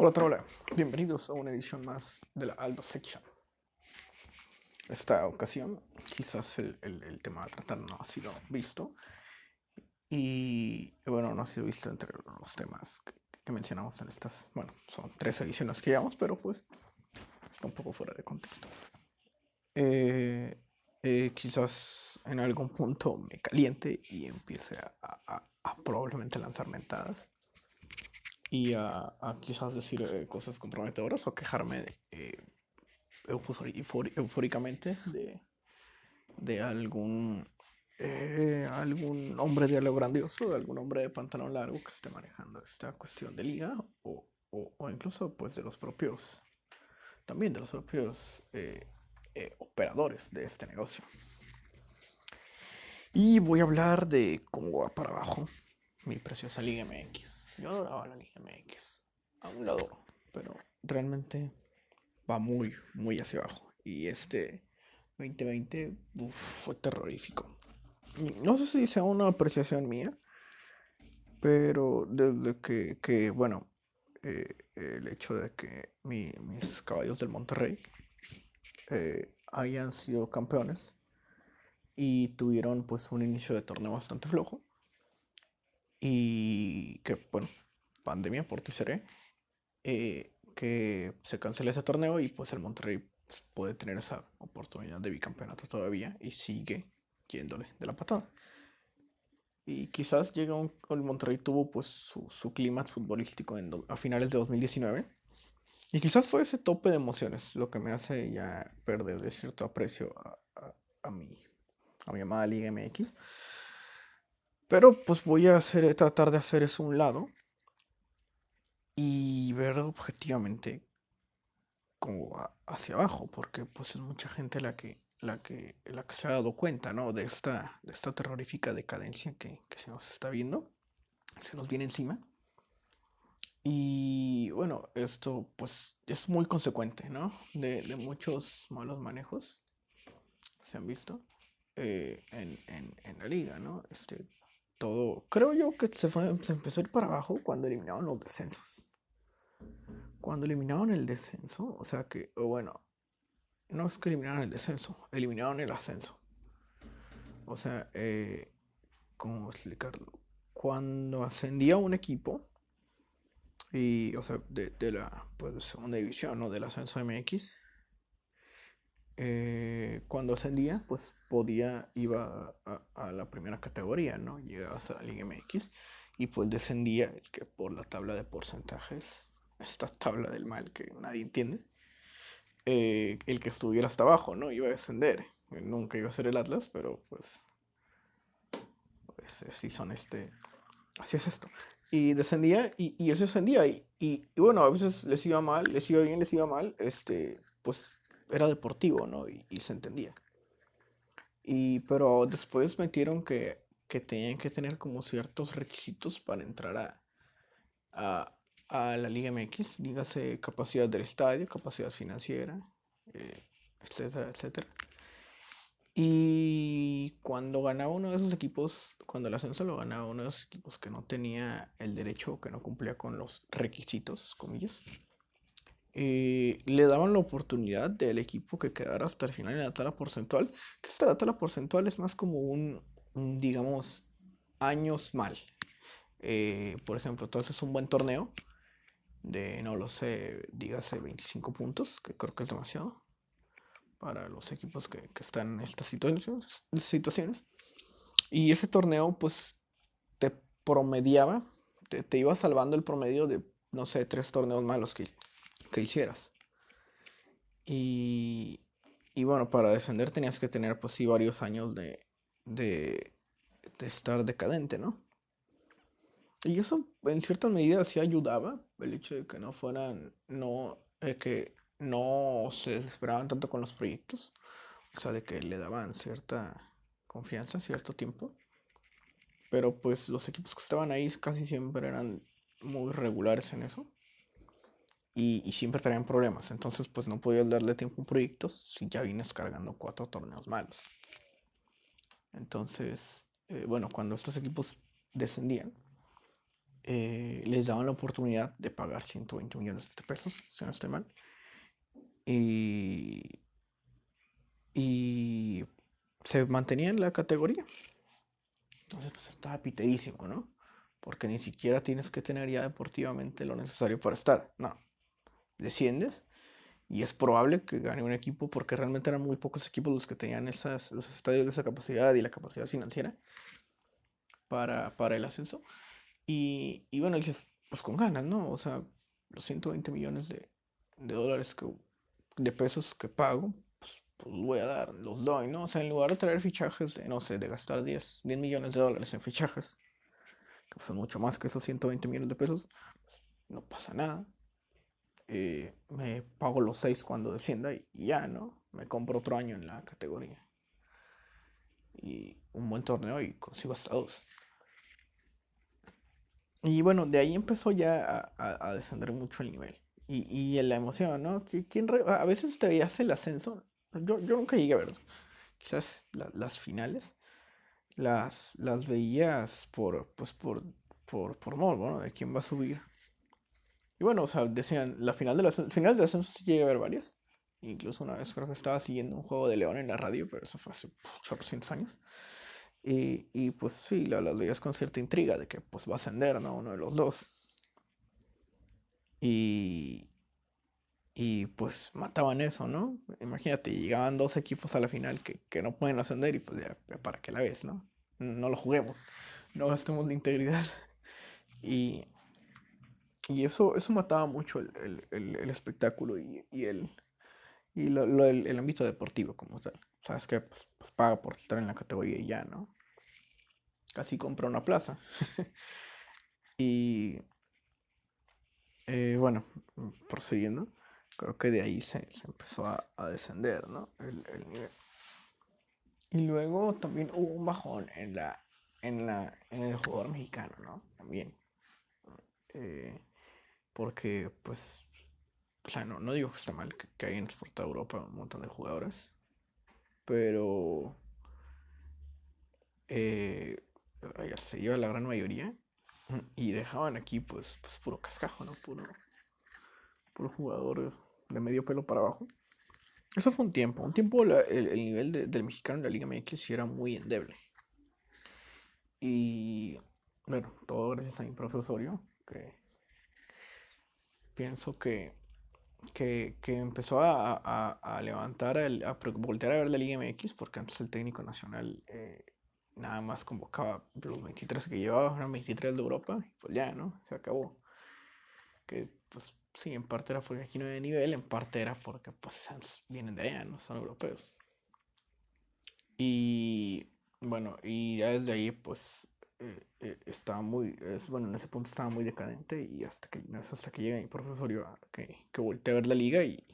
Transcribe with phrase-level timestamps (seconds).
[0.00, 0.44] Hola, hola,
[0.76, 3.20] bienvenidos a una edición más de la Aldo Section.
[4.88, 5.82] Esta ocasión,
[6.16, 8.94] quizás el, el, tema a tratar no ha sido visto,
[10.08, 13.00] y bueno, no ha sido visto entre los temas
[13.44, 16.64] que, mencionamos en estas, bueno, son tres ediciones que llevamos, pero pues
[17.50, 18.68] está un poco fuera de contexto.
[19.74, 20.56] Eh,
[21.02, 27.26] eh, quizás en algún punto me caliente y empiece a, a probablemente lanzar mentadas
[28.50, 32.36] y a, quizás decir eh, cosas comprometedoras o quejarme eh,
[33.26, 35.40] eufóricamente de,
[36.38, 37.46] de algún
[37.98, 42.92] eh, algún hombre de algo grandioso, algún hombre de pantalón largo que esté manejando esta
[42.92, 46.20] cuestión de liga o, o, incluso pues de los propios
[47.26, 48.42] también de los propios
[49.58, 51.04] operadores de este negocio.
[53.12, 55.46] Y voy a hablar de cómo va para abajo
[56.08, 57.56] mi preciosa Liga MX.
[57.58, 58.98] Yo adoraba la Liga MX.
[59.40, 59.98] Aún la adoro.
[60.32, 61.52] Pero realmente
[62.28, 63.70] va muy, muy hacia abajo.
[63.84, 64.62] Y este
[65.18, 65.96] 2020
[66.64, 67.58] fue terrorífico.
[68.42, 70.10] No sé si sea una apreciación mía.
[71.40, 73.70] Pero desde que, que bueno,
[74.22, 77.78] eh, el hecho de que mis caballos del Monterrey
[78.90, 80.96] eh, hayan sido campeones
[81.94, 84.62] y tuvieron pues un inicio de torneo bastante flojo
[86.00, 87.48] y que, bueno,
[88.04, 89.02] pandemia por seré,
[89.84, 95.00] eh, que se cancele ese torneo y pues el Monterrey pues, puede tener esa oportunidad
[95.00, 96.86] de bicampeonato todavía y sigue
[97.28, 98.28] yéndole de la patada.
[99.66, 104.30] Y quizás llega un, el Monterrey tuvo pues su, su clima futbolístico en a finales
[104.30, 105.04] de 2019.
[105.92, 109.64] Y quizás fue ese tope de emociones lo que me hace ya perder de cierto
[109.64, 111.38] aprecio a, a, a mi,
[112.06, 113.14] a mi amada Liga MX.
[114.68, 117.28] Pero pues voy a hacer, tratar de hacer eso a un lado
[118.94, 120.82] y ver objetivamente
[121.98, 126.28] como hacia abajo, porque pues es mucha gente la que, la que, la que se
[126.28, 127.12] ha dado cuenta, ¿no?
[127.12, 130.70] De esta, de esta terrorífica decadencia que, se nos está viendo,
[131.40, 132.18] se nos viene encima.
[133.64, 137.32] Y bueno, esto pues es muy consecuente, ¿no?
[137.54, 139.60] De, muchos malos manejos
[140.64, 141.22] se han visto
[141.76, 143.82] eh, en, en, en, la liga, ¿no?
[143.90, 144.26] Este,
[144.78, 145.24] todo.
[145.28, 148.90] Creo yo que se, fue, se empezó a ir para abajo cuando eliminaron los descensos.
[150.20, 152.80] Cuando eliminaron el descenso, o sea que, bueno,
[153.68, 156.18] no es que eliminaron el descenso, eliminaron el ascenso.
[157.46, 158.50] O sea, eh,
[159.16, 160.12] ¿cómo explicarlo?
[160.52, 162.48] Cuando ascendía un equipo,
[163.72, 167.54] y, o sea, de, de la pues, segunda división, o Del ascenso MX,
[169.20, 172.54] eh, cuando ascendía, pues podía, iba
[172.94, 174.38] a, la primera categoría, ¿no?
[174.38, 175.72] Llegabas a la Liga MX
[176.18, 180.92] y pues descendía el que por la tabla de porcentajes, esta tabla del mal que
[181.00, 181.58] nadie entiende,
[182.64, 184.52] eh, el que estuviera hasta abajo, ¿no?
[184.52, 185.26] Iba a descender.
[185.50, 187.40] Nunca iba a ser el Atlas, pero pues,
[189.16, 190.30] pues así son este,
[191.00, 191.48] así es esto.
[191.90, 195.72] Y descendía y, y eso ascendía y, y, y bueno, a veces les iba mal,
[195.72, 197.90] les iba bien, les iba mal, este, pues
[198.30, 199.28] era deportivo, ¿no?
[199.28, 200.14] Y, se entendía.
[201.42, 203.58] Y, pero después metieron que,
[203.88, 207.00] que tenían que tener como ciertos requisitos para entrar
[207.92, 208.32] a,
[208.68, 212.60] a, la Liga MX, dígase capacidad del estadio, capacidad financiera,
[213.14, 213.42] eh,
[213.80, 214.66] etcétera, etcétera.
[216.00, 220.44] Y cuando ganaba uno de esos equipos, cuando el ascenso lo ganaba uno de esos
[220.44, 224.80] equipos que no tenía el derecho, que no cumplía con los requisitos, comillas,
[225.94, 229.92] eh, le daban la oportunidad del equipo que quedara hasta el final en la tabla
[229.92, 232.82] porcentual, que esta la tabla porcentual es más como un,
[233.40, 234.04] digamos,
[234.60, 235.38] años mal.
[236.20, 238.32] Eh, por ejemplo, entonces es un buen torneo
[239.22, 243.02] de, no lo sé, dígase 25 puntos, que creo que es demasiado
[243.98, 247.44] para los equipos que, están en estas situaciones, situaciones.
[248.30, 249.56] Y ese torneo, pues,
[250.18, 250.30] te
[250.64, 251.44] promediaba,
[251.88, 255.08] te, te iba salvando el promedio de, no sé, tres torneos malos que,
[255.70, 256.32] que hicieras.
[257.64, 258.60] Y,
[259.14, 262.00] y bueno, para descender tenías que tener pues sí varios años de,
[262.44, 263.12] de,
[263.80, 264.98] estar decadente, ¿no?
[266.44, 271.16] Y eso en cierta medida sí ayudaba, el hecho de que no fueran, no, eh,
[271.16, 274.32] que no se desesperaban tanto con los proyectos,
[274.96, 276.72] o sea, de que le daban cierta
[277.06, 278.32] confianza, cierto tiempo.
[279.50, 282.22] Pero pues los equipos que estaban ahí casi siempre eran
[282.62, 283.86] muy regulares en eso
[285.14, 286.50] y, siempre traían problemas.
[286.50, 290.46] Entonces, pues no podías darle tiempo a un proyecto si ya vienes cargando cuatro torneos
[290.46, 290.78] malos.
[292.32, 294.76] Entonces, eh, bueno, cuando estos equipos
[295.12, 295.72] descendían,
[296.84, 301.06] eh, les daban la oportunidad de pagar 120 millones de pesos, si no estoy mal.
[302.24, 303.40] Y,
[304.72, 305.64] y
[306.24, 307.64] se mantenía en la categoría.
[308.82, 310.48] Entonces, pues estaba piterísimo, ¿no?
[311.00, 314.52] Porque ni siquiera tienes que tener ya deportivamente lo necesario para estar.
[314.58, 314.78] No.
[315.58, 316.24] Desciendes
[316.88, 320.14] y es probable que gane un equipo porque realmente eran muy pocos equipos los que
[320.16, 323.14] tenían esas, los estadios de esa capacidad y la capacidad financiera
[324.48, 325.62] para, para el ascenso.
[326.26, 327.36] Y, y bueno, dices,
[327.68, 328.50] pues con ganas, ¿no?
[328.50, 328.82] O sea,
[329.30, 330.48] los 120 millones de,
[330.96, 331.66] de dólares que,
[332.36, 335.64] de pesos que pago, pues, pues, voy a dar, los doy, ¿no?
[335.64, 338.80] O sea, en lugar de traer fichajes, no sé, de gastar 10, 10 millones de
[338.80, 339.78] dólares en fichajes,
[340.70, 342.64] que son mucho más que esos 120 millones de pesos,
[343.48, 344.24] no pasa nada.
[345.28, 348.58] Eh, me pago los 6 cuando descienda y ya, ¿no?
[348.72, 350.42] Me compro otro año en la categoría.
[351.94, 354.24] Y un buen torneo y consigo hasta dos.
[356.62, 359.78] Y bueno, de ahí empezó ya a, descender mucho el nivel.
[360.06, 361.44] Y, y la emoción, ¿no?
[361.68, 363.62] ¿Quién a veces te veías el ascenso.
[363.92, 364.96] Yo, yo nunca llegué a verlo.
[365.58, 367.14] Quizás las finales
[367.98, 370.62] las, las veías por, pues por,
[371.04, 372.00] por, por ¿no?
[372.00, 372.80] De quién va a subir.
[374.00, 376.66] Y bueno, o sea, decían, la final de las finales de ascenso sí llegué a
[376.66, 377.18] ver varias.
[377.60, 380.44] Incluso una vez creo que estaba siguiendo un juego de León en la radio, pero
[380.44, 380.88] eso fue hace
[381.30, 381.98] 800 años.
[382.82, 385.96] Y, y pues sí, las la veías con cierta intriga de que pues va a
[385.96, 386.56] ascender, ¿no?
[386.56, 387.26] Uno de los dos.
[389.20, 390.08] Y,
[391.14, 392.98] y pues mataban eso, ¿no?
[393.20, 396.76] Imagínate, llegaban dos equipos a la final que, que no pueden ascender y pues ya,
[397.02, 397.88] para que la ves, ¿no?
[398.18, 398.96] No lo juguemos,
[399.54, 400.64] no gastemos la integridad.
[401.62, 402.04] Y,
[403.28, 404.72] y eso, eso mataba mucho el,
[405.10, 406.90] el, el, espectáculo y, y, el,
[407.74, 409.78] y lo, lo, el, ámbito deportivo como tal.
[410.06, 412.74] Sabes que pues, pues, paga por estar en la categoría y ya, ¿no?
[413.92, 414.98] Casi compra una plaza.
[416.58, 417.18] y
[418.86, 419.44] eh, bueno,
[420.08, 420.68] prosiguiendo,
[421.18, 423.90] creo que de ahí se, se empezó a, a, descender, ¿no?
[423.98, 424.70] El, el, nivel.
[426.12, 428.42] Y luego también hubo un bajón en la
[428.80, 430.82] en la en el jugador mexicano, ¿no?
[430.96, 431.36] También.
[432.54, 432.98] Eh,
[433.78, 434.58] porque, pues,
[435.62, 438.16] o sea, no, no digo que está mal que, que hayan exportado a Europa un
[438.16, 439.12] montón de jugadores,
[440.04, 440.96] pero
[442.88, 443.62] eh,
[444.50, 445.54] se lleva la gran mayoría
[446.34, 448.50] y dejaban aquí, pues, pues puro cascajo, ¿no?
[448.64, 448.82] Puro,
[450.12, 450.92] puro jugador
[451.28, 452.26] de medio pelo para abajo.
[453.14, 453.84] Eso fue un tiempo.
[453.84, 457.36] Un tiempo el, el, nivel de, del mexicano en la Liga MX era muy endeble.
[458.98, 459.78] Y
[460.26, 462.57] bueno, todo gracias a mi profesorio, que
[464.38, 465.12] pienso que,
[465.92, 470.32] que, que empezó a, a, a levantar, el, a voltear a ver la Liga MX,
[470.34, 472.24] porque antes el técnico nacional eh,
[472.76, 477.00] nada más convocaba los 23 que llevaba, eran 23 de Europa, y pues ya, ¿no?
[477.08, 477.56] Se acabó.
[478.64, 482.12] Que pues sí, en parte era porque aquí no hay nivel, en parte era porque
[482.12, 482.36] pues
[482.88, 484.32] vienen de allá, no son europeos.
[485.96, 486.86] Y
[487.20, 489.07] bueno, y ya desde ahí pues
[489.40, 490.76] eh, eh, estaba muy,
[491.08, 494.78] bueno, en ese punto estaba muy decadente y hasta que, hasta que llega mi profesor
[494.92, 496.44] que, que volteé a ver la liga y,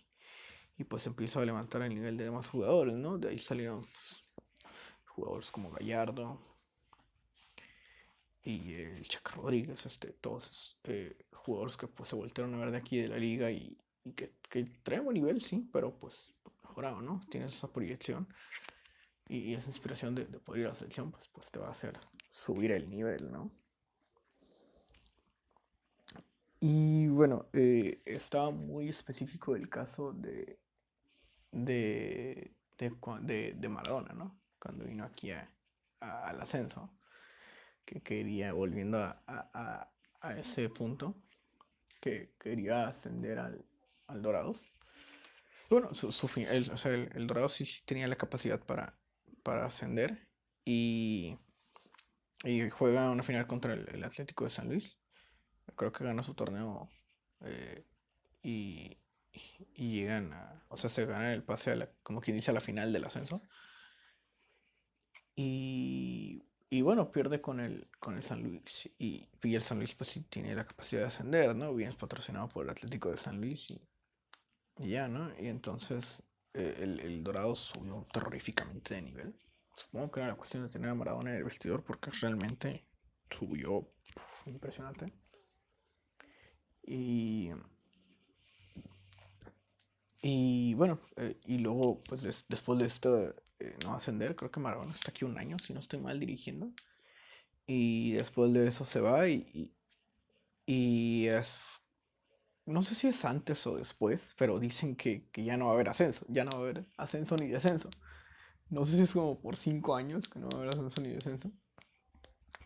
[0.76, 3.18] y pues empiezo a levantar el nivel de demás jugadores, ¿no?
[3.18, 4.24] De ahí salieron pues,
[5.06, 6.40] jugadores como Gallardo
[8.42, 12.76] y el Chaca Rodríguez, este, todos eh, jugadores que pues se voltearon a ver de
[12.78, 16.14] aquí de la liga y, y que, que traen nivel, sí, pero pues
[16.62, 17.22] mejorado, ¿no?
[17.30, 18.28] Tienes esa proyección
[19.28, 21.72] y, esa inspiración de, de, poder ir a la selección, pues, pues te va a
[21.72, 21.98] hacer
[22.30, 23.50] subir el nivel, ¿no?
[26.66, 30.58] Y bueno, eh, estaba muy específico el caso de,
[31.52, 34.40] de, de, de, Maradona, ¿no?
[34.58, 35.46] Cuando vino aquí a,
[36.00, 36.90] al ascenso,
[37.84, 39.90] que quería, volviendo a, a,
[40.22, 41.14] a, ese punto,
[42.00, 43.62] que quería ascender al,
[44.06, 44.66] al Dorados.
[45.68, 48.96] Bueno, su, su el, o sea, el, el Dorados sí, sí tenía la capacidad para,
[49.44, 50.26] para ascender
[50.64, 51.38] y,
[52.72, 54.98] juega una final contra el, Atlético de San Luis.
[55.76, 56.90] Creo que gana su torneo
[57.42, 57.84] eh,
[58.42, 58.98] y,
[59.76, 62.60] llegan a, o sea, se gana el pase a la, como quien dice a la
[62.60, 63.42] final del ascenso.
[65.36, 66.42] Y,
[66.82, 68.90] bueno, pierde con el, con el San Luis.
[68.98, 71.74] Y, el San Luis pues sí tiene la capacidad de ascender, ¿no?
[71.74, 73.80] Bien patrocinado por el Atlético de San Luis y,
[74.78, 75.30] y ya, ¿no?
[75.40, 76.22] Y entonces
[76.54, 79.34] eh, el, el, Dorado subió terroríficamente de nivel.
[79.76, 82.84] Supongo que era la cuestión de tener a Maradona en el vestidor porque realmente
[83.30, 83.88] subió
[84.46, 85.12] impresionante.
[86.86, 87.50] Y,
[90.22, 94.92] y bueno, eh, y luego, pues después de esto, eh, no ascender, creo que Maradona
[94.92, 96.72] está aquí un año, si no estoy mal dirigiendo.
[97.66, 99.72] Y después de eso se va y,
[100.66, 101.82] Y es,
[102.66, 105.74] no sé si es antes o después, pero dicen que, que ya no va a
[105.74, 107.90] haber ascenso, ya no va a haber ascenso ni descenso.
[108.70, 111.10] No sé si es como por cinco años que no va a haber ascenso ni
[111.10, 111.50] descenso.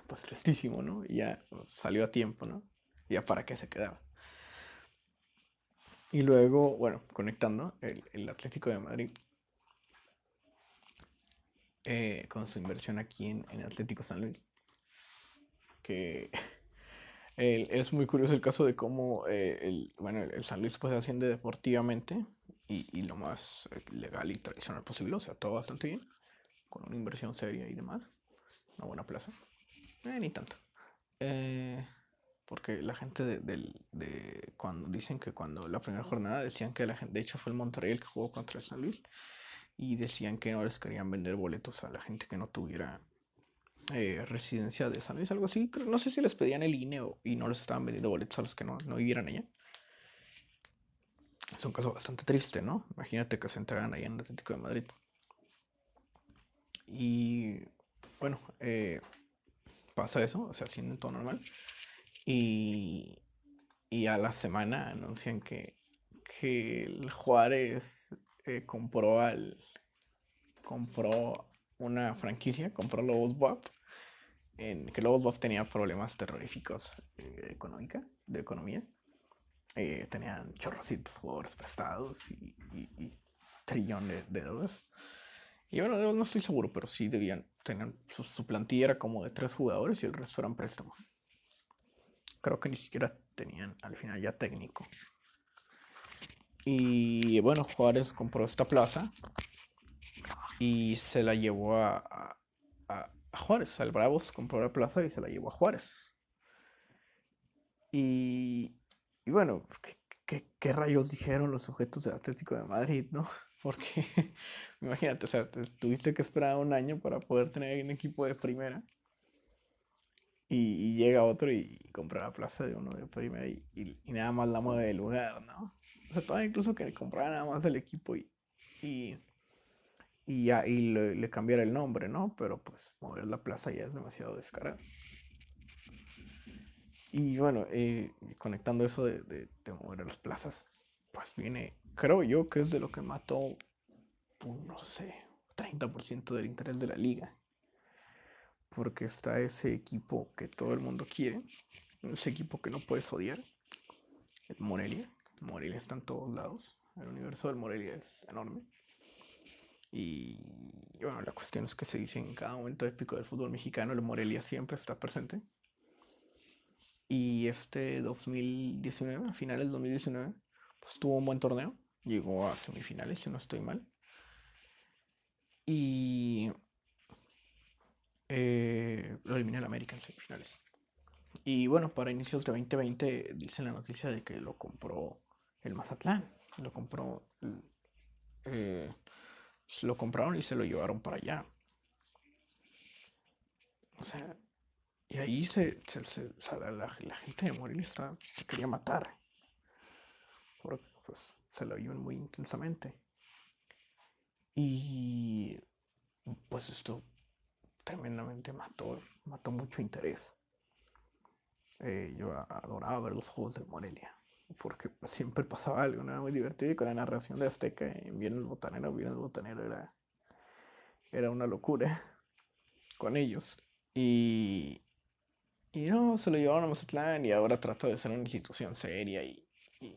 [0.07, 1.05] Pues tristísimo, ¿no?
[1.07, 2.63] Y ya salió a tiempo, ¿no?
[3.09, 4.01] Ya para qué se quedaba.
[6.11, 9.11] Y luego, bueno, conectando, el, el Atlético de Madrid
[11.85, 14.39] eh, con su inversión aquí en, en Atlético San Luis.
[15.83, 16.31] Que
[17.39, 21.29] es muy curioso el caso de cómo eh, el, bueno, el San Luis pues asciende
[21.29, 22.27] deportivamente
[22.67, 26.09] y, y, lo más eh, legal y tradicional posible, o sea, todo bastante bien,
[26.69, 28.03] con una inversión seria y demás,
[28.77, 29.33] una buena plaza,
[30.05, 30.57] eh, ni tanto.
[32.45, 33.39] porque la gente de,
[33.93, 37.53] de, cuando dicen que cuando la primera jornada decían que la gente, de hecho fue
[37.53, 39.01] el Monterrey el que jugó contra el San Luis,
[39.77, 43.01] y decían que no les querían vender boletos a la gente que no tuviera
[43.93, 45.71] eh, residencia de San Luis, algo así.
[45.87, 48.55] No sé si les pedían el INE y no les estaban vendiendo boletos a los
[48.55, 49.45] que no, no vivieran allá.
[51.57, 52.85] Es un caso bastante triste, ¿no?
[52.95, 54.85] Imagínate que se entregan allá en el Atlético de Madrid.
[56.87, 57.61] Y
[58.21, 59.01] bueno, eh,
[59.95, 61.41] pasa eso, o sea, siendo todo normal.
[62.27, 63.19] Y,
[63.89, 65.75] y a la semana anuncian que,
[66.41, 67.83] que el Juárez
[68.45, 69.57] eh, compró al
[70.63, 71.47] compró
[71.79, 73.63] una franquicia, compró Lobos Bob,
[74.59, 78.83] en que Lobos Bob tenía problemas terroríficos eh, económica, de economía.
[79.77, 83.11] Eh, tenían chorrocitos jugadores prestados y, y,
[83.65, 84.85] trillón de, deudas.
[85.71, 89.31] Y bueno, no estoy seguro, pero sí debían tener su, su, plantilla era como de
[89.31, 90.99] tres jugadores y el resto eran préstamos.
[92.41, 94.87] Creo que ni siquiera tenían al final ya técnico.
[96.65, 99.11] Y bueno, Juárez compró esta plaza
[100.59, 102.37] y se la llevó a,
[102.89, 103.79] a, Juárez.
[103.81, 105.93] Al Bravos compró la plaza y se la llevó a Juárez.
[107.91, 108.77] Y,
[109.25, 109.67] y bueno,
[110.27, 113.29] ¿qué, qué, rayos dijeron los sujetos del Atlético de Madrid, no?
[113.63, 114.05] Porque,
[114.81, 118.83] imagínate, o sea, tuviste que esperar un año para poder tener un equipo de primera.
[120.51, 124.49] Y, llega otro y, compra la plaza de uno de primera y, y, nada más
[124.49, 125.75] la mueve del lugar, ¿no?
[126.11, 129.19] O sea, todavía incluso que comprara nada más del equipo y,
[130.29, 132.35] y, ya y le, le, cambiara el nombre, ¿no?
[132.37, 134.77] Pero pues mover la plaza ya es demasiado descarado.
[137.11, 140.63] Y bueno, eh, conectando eso de, de, de, mover las plazas,
[141.13, 143.57] pues viene, creo yo que es de lo que mató,
[144.37, 145.15] pues, no sé,
[145.57, 147.35] 30% del interés de la liga.
[148.69, 151.41] Porque está ese equipo que todo el mundo quiere,
[152.03, 153.43] ese equipo que no puedes odiar,
[154.49, 155.11] el Morelia.
[155.41, 158.61] Morelia está en todos lados, el universo del Morelia es enorme.
[159.91, 160.39] Y
[161.01, 164.03] bueno, la cuestión es que se dice en cada momento épico del fútbol mexicano, el
[164.03, 165.41] Morelia siempre está presente.
[167.09, 170.35] Y este 2019, a finales del 2019,
[170.81, 171.75] pues tuvo un buen torneo.
[172.05, 173.83] Llegó a semifinales, si no estoy mal.
[175.65, 176.51] Y
[178.29, 180.49] eh, lo eliminé al América en semifinales.
[181.45, 185.21] Y bueno, para inicios de 2020 dicen la noticia de que lo compró
[185.63, 186.31] el Mazatlán.
[186.59, 187.23] Lo compró
[188.45, 188.93] eh,
[189.69, 191.45] se lo compraron y se lo llevaron para allá.
[193.99, 194.37] O sea,
[195.09, 196.01] y ahí se, se,
[196.61, 199.17] la, gente de Morelia se quería matar.
[200.63, 201.19] Porque pues,
[201.57, 202.95] se lo iban muy intensamente.
[204.55, 205.59] Y
[206.49, 207.03] pues esto
[207.85, 210.37] tremendamente mató, mató mucho interés.
[211.81, 214.18] Eh, yo adoraba ver los juegos de Morelia
[214.57, 216.23] porque siempre pasaba algo ¿no?
[216.23, 219.93] muy divertido y con la narración de Azteca en Viernes Botanero, Viernes Botanero era,
[221.13, 222.03] era una locura
[222.99, 223.59] con ellos.
[223.95, 224.81] Y,
[225.73, 229.23] y no, se lo llevaron a Mazatlán y ahora trata de ser una institución seria
[229.23, 229.45] y,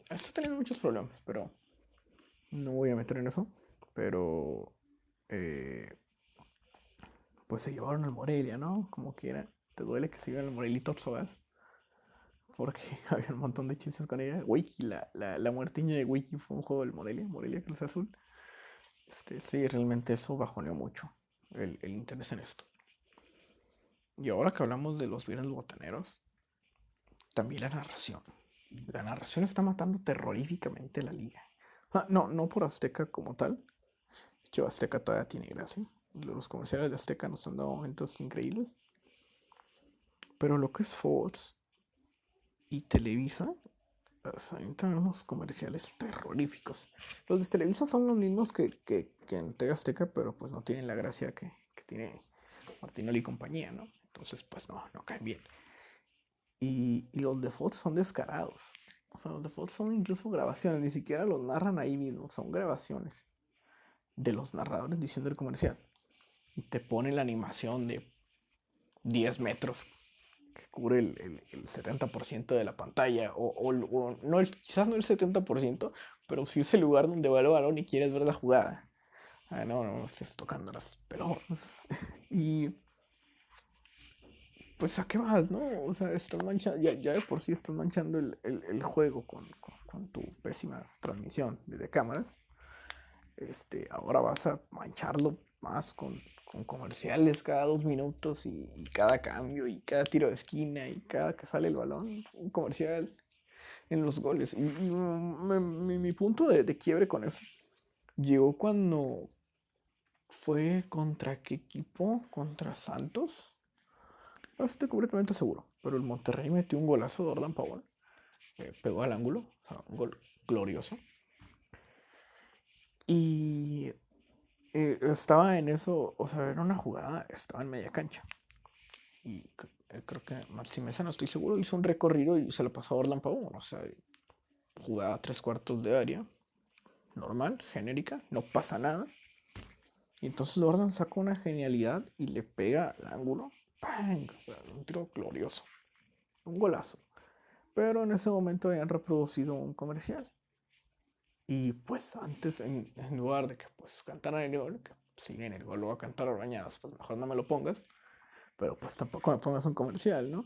[0.10, 1.50] está teniendo muchos problemas, pero
[2.52, 3.48] no voy a meter en eso.
[3.94, 4.72] Pero
[5.28, 5.98] eh,
[7.48, 8.88] pues se llevaron al Morelia, ¿no?
[8.92, 9.48] Como quiera.
[9.76, 11.41] Te duele que lleven al Morelito Obsogas
[12.56, 14.44] porque había un montón de chistes con ella.
[14.46, 18.10] Wiki, la, la, la muertiña de Wiki fue un juego del Morelia, Morelia Cruz Azul.
[19.08, 21.12] Este, sí, realmente eso bajoneó mucho
[21.54, 22.64] el, el, interés en esto.
[24.18, 26.22] Y ahora que hablamos de los bienes botaneros,
[27.34, 28.22] también la narración.
[28.88, 31.42] La narración está matando terroríficamente la liga.
[31.94, 33.56] Ah, no, no por Azteca como tal.
[33.58, 35.84] De hecho, Azteca todavía tiene gracia.
[36.14, 38.78] Los comerciales de Azteca nos han dado momentos increíbles.
[40.38, 41.56] Pero lo que es Fox
[42.72, 43.54] y Televisa
[44.60, 46.90] entran unos comerciales terroríficos.
[47.28, 50.88] Los de Televisa son los mismos que, que, que en Azteca, pero pues no tienen
[50.88, 52.22] la gracia que, que tiene
[52.82, 53.88] Martinoli y compañía, ¿no?
[54.08, 55.42] Entonces, pues no, no caen bien.
[56.62, 58.62] Y, y los defaults son descarados.
[59.10, 63.14] O sea, los defaults son incluso grabaciones, ni siquiera los narran ahí mismo, son grabaciones
[64.16, 65.78] de los narradores diciendo el comercial.
[66.56, 68.10] Y te pone la animación de
[69.04, 69.86] 10 metros
[70.54, 73.34] que cubre el, el, 70% de la pantalla.
[73.36, 75.92] O, o, no quizás no el 70%,
[76.28, 78.90] pero si es el lugar donde va el balón y quieres ver la jugada.
[79.50, 81.60] Ah, no, no, estés tocando las pelotas.
[82.30, 82.70] y
[84.78, 85.84] pues a qué vas, ¿no?
[85.84, 89.48] O sea, estás manchando, ya, ya de por sí estás manchando el, el, juego con,
[89.86, 92.40] con, tu pésima transmisión de cámaras.
[93.38, 99.68] Este, ahora vas a mancharlo más con, con comerciales cada dos minutos y, cada cambio
[99.68, 103.16] y cada tiro de esquina y cada que sale el balón, un comercial
[103.90, 104.54] en los goles.
[104.54, 107.42] Y, mi, mi, punto de, quiebre con eso
[108.18, 109.30] llegó cuando
[110.30, 112.26] fue contra qué equipo?
[112.30, 113.32] Contra Santos
[114.62, 117.82] no estoy completamente seguro, pero el Monterrey metió un golazo de Jordan Powell.
[118.60, 121.00] Eh, pegó al ángulo, o sea, un gol glorioso.
[123.08, 123.92] Y
[124.74, 128.24] eh, estaba en eso, o sea, era una jugada, estaba en media cancha.
[129.24, 129.40] Y
[129.90, 132.96] eh, creo que Maxi Mesa, no estoy seguro, hizo un recorrido y se lo pasó
[132.96, 133.56] a Orlan Powell.
[133.56, 133.82] O sea,
[134.80, 136.26] jugada tres cuartos de área,
[137.16, 139.06] normal, genérica, no pasa nada.
[140.22, 143.52] Y entonces Jordan saca una genialidad y le pega al ángulo
[144.74, 145.64] un tiro glorioso.
[146.46, 147.00] Un golazo.
[147.74, 150.30] Pero en ese momento habían reproducido un comercial.
[151.54, 155.66] Y pues antes, en, lugar de que pues cantaran el gol, que si bien el
[155.66, 157.84] gol lo va a cantar a bañadas, pues mejor no me lo pongas.
[158.56, 160.46] Pero pues tampoco me pongas un comercial, ¿no?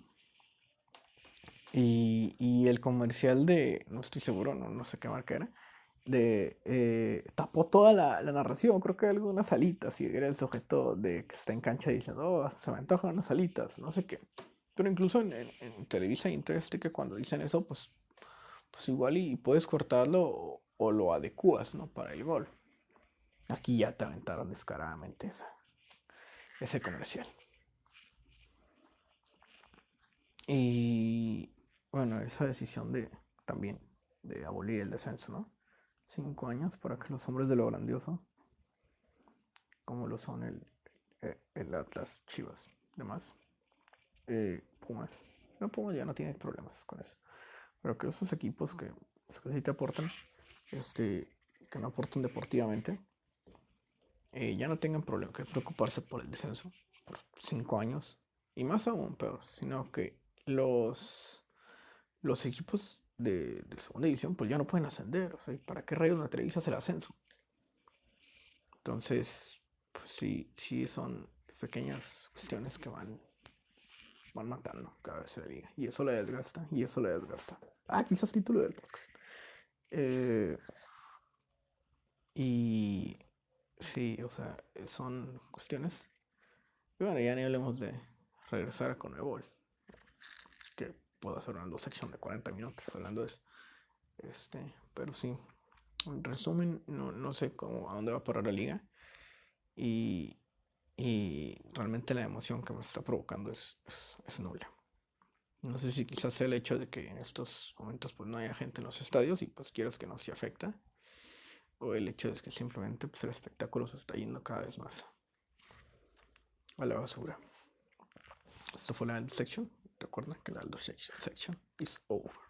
[1.74, 5.52] Y, y el comercial de, no estoy seguro, no, no sé qué marca era,
[6.06, 11.28] de eh, tapó toda la, narración, creo que algunas salitas, y era el sujeto de
[11.28, 14.22] que está en cancha diciendo, oh, se me antojan unas salitas, no sé qué.
[14.74, 17.92] Pero incluso en, en, Televisa y que cuando dicen eso, pues,
[18.72, 21.88] pues igual y puedes cortarlo o, lo adecuas, ¿no?
[21.88, 22.48] Para el gol.
[23.50, 25.32] Aquí ya te aventaron descaradamente
[26.60, 27.28] ese comercial.
[30.48, 31.50] Y
[31.92, 33.10] bueno, esa decisión de
[33.46, 33.80] también
[34.24, 35.56] de abolir el descenso, ¿no?
[36.06, 38.22] cinco años para que los hombres de lo grandioso,
[39.84, 40.66] como lo son el,
[41.22, 43.22] eh, el Atlas, Chivas, demás,
[44.28, 45.24] eh, Pumas.
[45.60, 47.18] No, Pumas ya no tiene problemas con eso.
[47.82, 48.92] Pero que esos equipos que,
[49.44, 50.10] que sí te aportan,
[50.72, 51.28] este,
[51.70, 53.00] que no aportan deportivamente,
[54.32, 56.72] eh, ya no tengan problema que preocuparse por el descenso
[57.06, 58.20] por cinco años.
[58.56, 61.44] Y más aún peor, sino que los,
[62.22, 65.34] los equipos de, segunda división, pues ya no pueden ascender.
[65.34, 66.20] O sea, ¿para qué rayos
[66.58, 67.16] hace el ascenso?
[68.78, 69.60] Entonces,
[69.92, 71.28] pues sí, sí son
[71.60, 73.20] pequeñas cuestiones que van,
[74.34, 75.72] van matando cada vez se liga.
[75.76, 77.58] Y eso le desgasta, y eso le desgasta.
[77.88, 79.15] Ah, quizás título del podcast.
[79.92, 80.58] Eh,
[82.34, 83.18] y
[83.80, 86.06] sí, o sea, son cuestiones.
[87.00, 87.94] Y bueno, ya ni hablemos de
[88.50, 89.46] regresar a Conmebol
[91.26, 93.42] puedo hacer una dos sección de 40 minutos hablando de eso.
[94.20, 95.36] Este, pero sí,
[96.06, 98.84] en resumen, no, no sé cómo, a dónde va a parar la liga.
[99.76, 100.38] Y,
[100.96, 103.80] y realmente la emoción que me está provocando es,
[104.28, 104.70] es, nula.
[105.66, 108.54] No sé si quizás sea el hecho de que en estos momentos pues no haya
[108.54, 110.80] gente en los estadios y pues quieras que no se afecta.
[111.80, 115.04] O el hecho de que simplemente pues, el espectáculo se está yendo cada vez más
[116.78, 117.40] a la basura.
[118.76, 119.72] Esto fue la sección.
[120.00, 122.45] Recuerda que la Aldo section is over.